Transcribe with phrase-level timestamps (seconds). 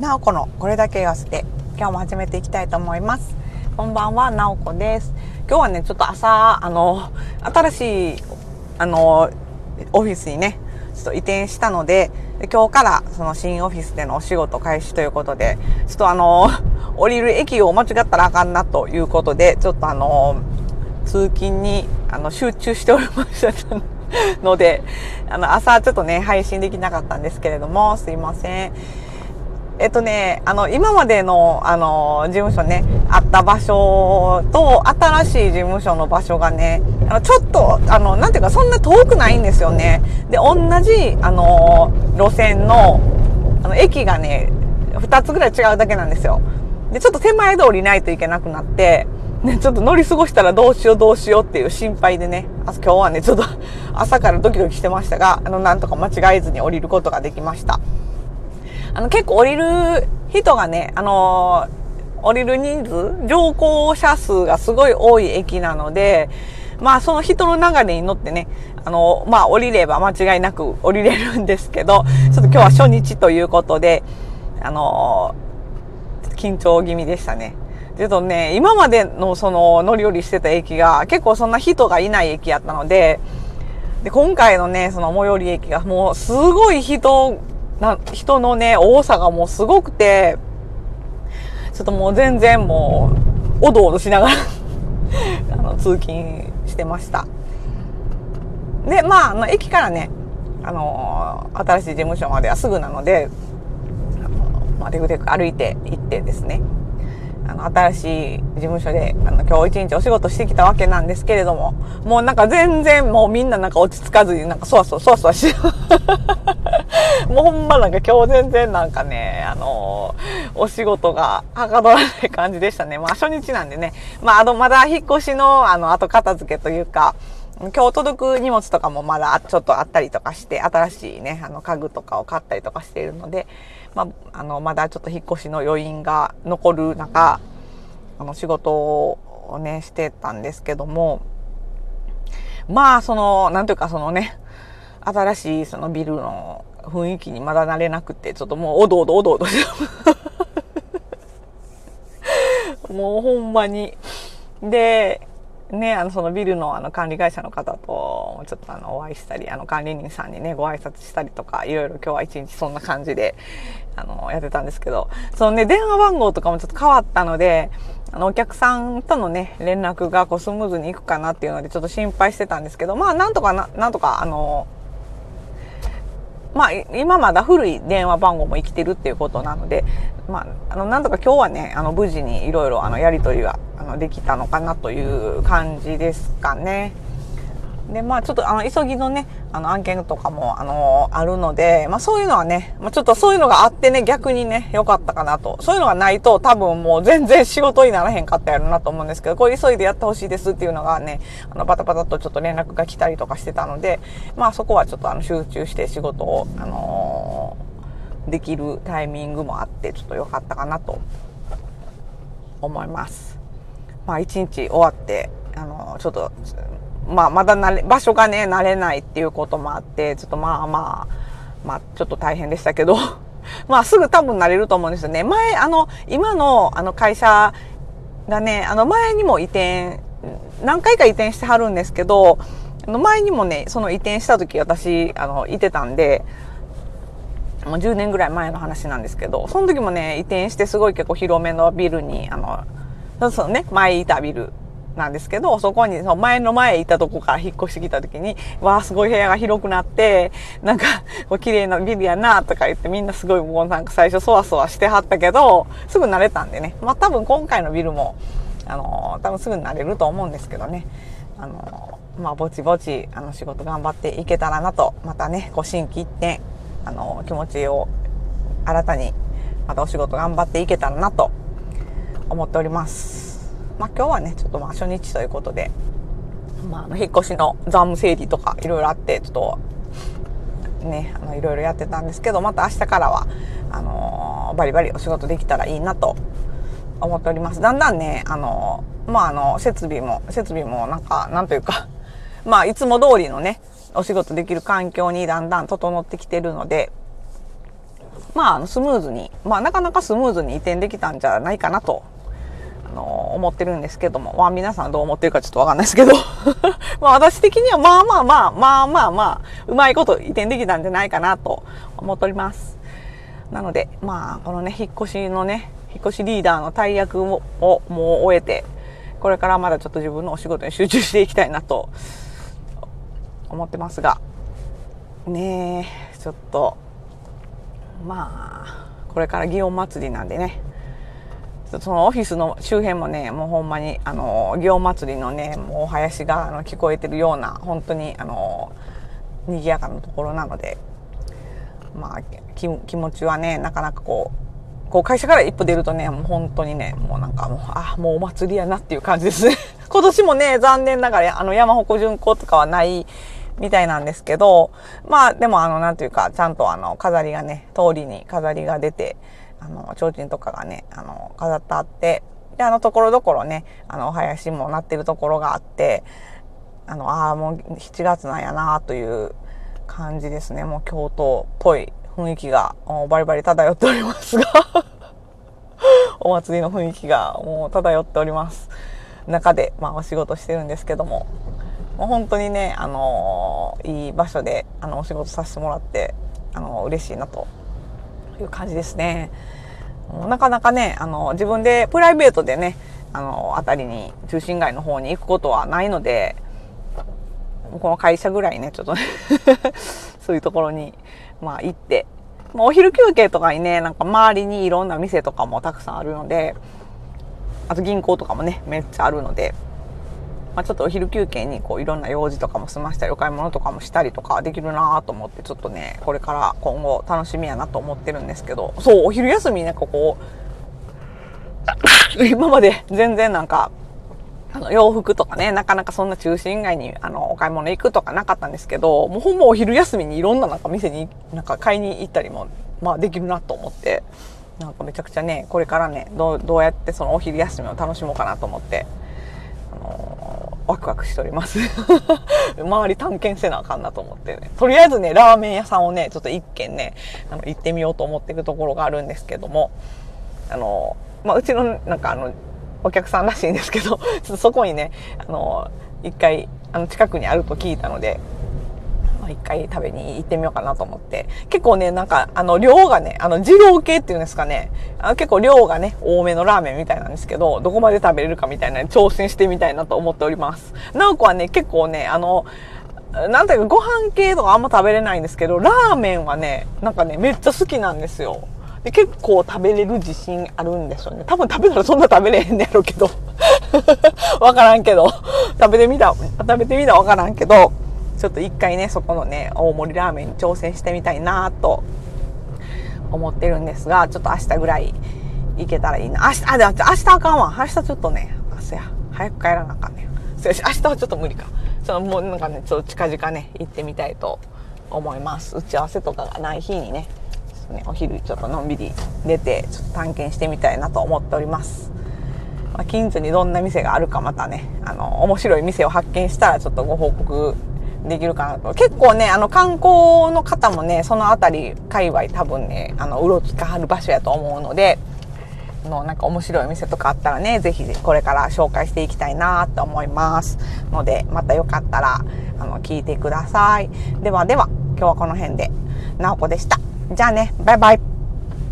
[0.00, 1.46] なおこのこれだけ言わせて
[1.78, 3.34] 今日も始めていきたいと思います
[3.78, 5.14] こんばんはなおこです
[5.48, 8.22] 今日はねちょっと朝あの新しい
[8.76, 9.30] あの
[9.94, 10.58] オフィスにね
[10.94, 12.10] ちょっと移転したので
[12.52, 15.56] 今日からその新オフィスでのお仕事開始ということで
[15.88, 16.50] ちょっとあの
[16.98, 20.42] 降りる駅を間違ったらあかんなということでちょっとあの
[21.06, 23.80] 通勤にあの集中しておりました
[24.42, 24.82] ので、
[25.28, 28.72] あの、朝ちょっとね、配信できなかったんですけれども、すいません。
[29.78, 36.80] えっとね、あの、今までの、あの、事務所ね、あった場所と、新しい事務所の場所がね、
[37.10, 40.00] あの、ちょっと、あの、なんていうか、そんな遠くないんですよね。
[40.30, 43.00] で、同じ、あの、路線の、
[43.64, 44.50] あの、駅がね、
[44.98, 46.40] 二つぐらい違うだけなんですよ。
[46.92, 49.06] で、ちょっと手前で降りないといけなくなって、
[49.42, 53.44] ね、ちょっと乗り過ごしたらどうしようどうしようっていう心配でね、今日はね、ちょっと
[53.92, 57.78] 朝からドキドキしてましたが、あの、なんとか間違えずに降りることができました。
[58.94, 61.68] あの、結構降りる人がね、あの
[62.22, 66.28] 降りる人数、乗降者数がすごい多い駅なので、
[66.80, 68.48] まあその人の流れに乗ってね、
[68.84, 74.02] あの、まあ降りれば間違いなく降りれるんですけど、ちょっと今日は初日ということで、
[74.60, 75.34] あの
[76.36, 77.54] 緊張気味でしたね。
[77.96, 83.20] ちょっとね、今までのその乗り降りしてた駅が結構そんな人がいない駅やったので、
[84.02, 87.38] で、今回のね、その最寄り駅がもうすごい人、
[87.80, 90.38] な、人のね、多さがもうすごくて、
[91.72, 93.10] ちょっともう全然も
[93.60, 94.34] う、おどおどしながら
[95.52, 97.26] あの、通勤してました。
[98.86, 100.10] で、まあ、あの、駅からね、
[100.62, 103.28] あの新しい事務所まではすぐなので、
[104.16, 106.60] あのまあ、テクテク歩いて行ってですね、
[107.46, 115.54] あの、新しい事務所で、あの、今日一日お仕事してきたわけなんですけれども、もうなんか全然もうみんななんか落ち着かずになんかそわそわそわそわし、
[117.28, 122.98] もうほんまなんか今日全然なんかね、あのー、お仕事がはかどらない感じでしたね。
[122.98, 127.16] まあ初日なんでね、まああの、まだ引っ越しのあの、後片付けというか、
[127.58, 133.48] 今日届く荷物とかもまだちょっとあったりとかして、新しいね、あの家具とかを買ったりとかしているので、
[133.94, 137.40] まあ、あの、まだちょっと引っ越しの余韻が残る中、
[138.20, 141.22] あの、仕事をね、してたんですけども、
[142.68, 144.38] まあ、その、なんというかそのね、
[145.00, 149.46] 新しいそのビルの雰囲気にまだ慣れなくて、ちょっともうおどおどおどおど
[152.92, 153.96] もうほんまに。
[154.62, 155.26] で、
[155.70, 163.34] ね、あの、そのビルのあの管理会社の方と、ちょっとあの、お会いしたり、あの、管理人さんにね、ご挨拶したりとか、いろいろ今日は一日そんな感じで、
[163.96, 167.70] あの、やってたんですけど、そのね、電話番号とかもちょっと変わったので、
[168.12, 174.68] あの、お客さんとのね、連絡がこうスムーズにいくかなっていうので、ちょっと心配してたんですけど、まあ、なんとかな、なんとか、あの、
[176.54, 179.84] まあ、今まだ古い電話番号も生きてるっていうことなので、
[180.28, 186.92] まあ、あの、なんとか今日はね、あの、無事にいろいろ、あの、やりとりは、あの、できたのかなという感じですかね。
[187.92, 195.56] で、まあ、ちょっと、あの、急ぎのね、あの、案件とかも、あの、あるので、まあ、そういうのはね、まあ、ちょっとそういうのがあってね、逆にね、良かったかなと。
[195.60, 201.20] そういうのがないと、多分もう全然仕事にならへんかったやろなと思うんですけど、これ急いでやってほしいですっていうのがね、
[201.50, 204.00] あの、バタバタとちょっと連絡が来たりとかしてたので、
[204.36, 210.98] まあ、そこはちょっとあの、集中して仕事を、あのー、できるタイミングもあって、ちょっと良かったかなと
[212.60, 213.38] 思います。
[214.06, 216.30] まあ、一日終わって、あの、ちょっと、
[217.08, 222.96] まあ、まだ慣れ、場所がね、慣れないっていうこともあって、ちょっとまあまあ、まあ、ちょっと大変でしたけど、
[223.68, 225.22] まあ、すぐ多分慣れると思うんですよね。
[225.22, 227.52] 前、あの、今の、あの、会社
[228.28, 230.00] がね、あの、前にも移転、
[230.64, 232.38] 何回か移転してはるんですけど、
[232.86, 236.24] あの、前にもね、その移転した時、私、あの、いてたんで、
[237.64, 242.64] もう10年ぐらい前の話なんですけど、その時もね、移転してすごい結構広めのビルに、あの、
[243.18, 244.52] そうそうね、前いたビル
[244.96, 250.86] なんですけど、そこに、その前の前行ったとこから引っ越してきた時に、わあ、すごい部屋が広くなって、なんか、
[251.28, 256.74] こう綺麗なビルやな、とか言ってみんなすごいもうなんか最初そわそわしてはったけど、すぐ慣れたんでね。
[256.80, 258.16] まあ多分今回のビルも、
[258.66, 260.86] あの、多分すぐ慣れると思うんですけどね。
[261.38, 266.40] あの、まあぼちぼち、あの仕事頑張っていけたらなと、またね、こう心機一転、
[266.86, 267.88] あの、気持ちを
[268.64, 269.12] 新たに、
[269.66, 271.30] またお仕事頑張っていけたらなと
[272.30, 273.25] 思っております。
[273.78, 275.70] まあ今日はね、ちょっとまあ初日ということで、
[276.70, 283.26] まああの、引っ越しの残務整理とかいろいろあって、ちょっと、ね、あの、いろいろやってたんですけど、また明日からは、
[283.70, 286.16] あのー、バリバリお仕事できたらいいなと
[287.00, 287.60] 思っております。
[287.60, 291.88] だんだんね、あのー、まああの、設備も、設備もなんか、なんというか、
[292.46, 293.60] まあいつも通りのね、
[293.94, 296.92] お仕事できる環境にだんだん整ってきてるので、
[298.34, 302.04] まあ、スムーズに、まあ、なかなかスムーズに移転できたんじゃないかなと、
[302.96, 306.12] の思ってるんですけども、まあ、皆さんどう思ってるかちょっとわかんないですけど、
[307.00, 311.62] まあ、私的には、まあまあまあ、まあまあまあ、うまいこと移転できたんじゃないかなと
[311.96, 312.76] 思っております。
[313.52, 318.64] なので、まあ、このね、引っ越しのね、引っ越しリーダーの大役をもう終えて、
[319.20, 321.88] これからまだちょっと自分のお仕事に集中していきたいなと
[323.48, 324.20] 思ってますが、
[325.26, 326.76] ねえ、ちょっと、
[328.06, 330.60] まあ、これから祇園祭りなんでね、
[331.80, 338.72] そのオフィスの周辺もね、もうほんまに、あの、祇園祭りのね、もうお囃子があの聞こえてるような、本当に、あの、
[339.46, 340.78] 賑やかなところなので、
[341.94, 342.22] まあ、
[342.54, 349.56] 気持ちはね、なかなかこう、こう会社から一歩出るとね、もう本当にね、もうなんかもう、あ、もうお祭りやなっていう感じですね。
[349.88, 353.06] 今年もね、残念ながら、あの、山鉾巡行とかはない
[353.58, 354.70] みたいなんですけど、
[355.08, 359.16] まあ、でもあの、なんていうか、ちゃんとあの、飾りがね、通りに飾りが出て、
[359.66, 362.22] あの、提灯とかがね、あの、飾ってあって、
[362.56, 366.04] で、あの、ところどころね、あの、お囃子も鳴ってるところがあって、
[366.86, 369.34] あの、ああ、もう7月なんやなという
[369.86, 370.64] 感じですね。
[370.64, 372.76] もう京都っぽい雰囲気が
[373.08, 374.44] バリバリ漂っておりますが
[376.20, 378.70] お祭りの雰囲気がもう漂っております。
[379.26, 381.26] 中で、まあ、お仕事してるんですけども、
[381.98, 386.14] もう本当にね、あのー、いい場所で、あの、お仕事させてもらって、
[386.54, 387.46] あのー、嬉しいなと
[388.42, 389.30] いう感じですね。
[390.28, 392.76] なかなかね、あの、自分でプライベートでね、
[393.12, 396.36] あの、あたりに、中心街の方に行くことはないので、
[397.80, 399.00] この会社ぐらいね、ちょっとね
[400.20, 400.94] そういうところに、
[401.40, 402.06] まあ行って、
[402.54, 406.54] まあ、お昼休憩とかにね、なんか周りにいろんな店とかもたくさんあるので、
[407.68, 409.54] あと銀行とかもね、めっちゃあるので、
[410.56, 420.16] まあ、ちょっとお昼休憩にこういろんな用事とかも済ましたりお買い物とかもしたりとかできるなと思ってちょっとねこれから今後楽しみやなと思ってるんですけどそうお昼休みなんかこ
[422.18, 423.70] う今まで全然なんか
[424.54, 432.48] あの洋服とかねなかなかそんな中心街にあのお買い物行くとかなかったんですけどもうほんまお昼休みにいろんななんか店になんか買いに行ったりも
[432.80, 434.02] まあできるなと思って
[434.58, 438.86] なんかめちゃくちゃねこれからねどうやってそのお昼休みを楽しもうかなと思って
[439.72, 440.15] あの
[440.66, 441.58] ワクワクしております
[442.58, 444.50] 周り探検せなあかんなと思ってね。
[444.58, 446.94] とりあえずね、ラーメン屋さんをね、ちょっと一軒ね、
[447.30, 449.70] あの行ってみようと思ってるところがあるんですけども、
[450.50, 452.32] あの、まあ、うちの、なんかあの、
[452.82, 455.70] お客さんらしいんですけど、ちょっとそこにね、あの、
[456.02, 458.20] 一回、あの、近くにあると聞いたので、
[459.28, 461.26] 一回食べに行ってみようかなと思って。
[461.50, 470.74] 結構ね、なんか、あの、量がね、あの、二郎系っていうんですかね、あの結構量がね、多めのラーメンみたいなんですけど、どこまで食べれるかみたいな挑戦してみたいなと思っております。
[470.94, 472.44] なおこはね、結構ね、あの、
[473.30, 478.46] なんていうかご飯系とかあんま食べれないんですけど、ラーメンはね、なんかね、めっちゃ好きなんですよ。
[478.86, 481.24] で結構食べれる自信あるんですよね。
[481.26, 483.10] 多分食べたらそんな食べれへんねやろうけど。
[484.38, 485.10] わからんけど。
[485.60, 487.72] 食べてみた、食べてみたわからんけど。
[488.18, 491.84] ちょっと一回ねそこのね大盛りラーメンに挑戦してみたいなと
[493.12, 494.94] 思ってるんですがちょっと明日ぐらい
[495.58, 496.28] 行けたらいいな。
[496.28, 497.54] 明日あでも明日あかんわ。
[497.58, 498.82] 明日ちょっとね明日や。
[499.12, 500.08] 早く帰らなあかんね。
[500.44, 501.46] 明日はちょっと無理か。
[501.84, 504.38] そのもうなんかねちょっと近々ね行ってみたいと
[504.90, 505.56] 思います。
[505.56, 507.08] 打ち合わせとかがない日にね
[507.70, 508.92] ねお昼ちょっとのんびり
[509.24, 511.90] 出てちょっと探検してみたいなと思っております。
[512.76, 517.54] ま近所にどんな店があるかまたねあの面白い店を発見したらちょっとご報告
[518.08, 518.74] できるかなと。
[518.74, 524.98] 結構ね、あの観光の方もね、その辺り、界隈多分ね、あの、うろつかはる場所やと思うので、
[525.88, 530.58] のなんか面白いお店とかあったらね、ぜひこれから紹介していきたいなと思います。
[530.90, 532.20] ので、またよかったら、
[532.58, 533.90] あの、聞いてください。
[534.22, 535.70] ではでは、今日はこの辺で、
[536.18, 536.78] なおこでした。
[537.12, 538.15] じゃあね、バイバイ。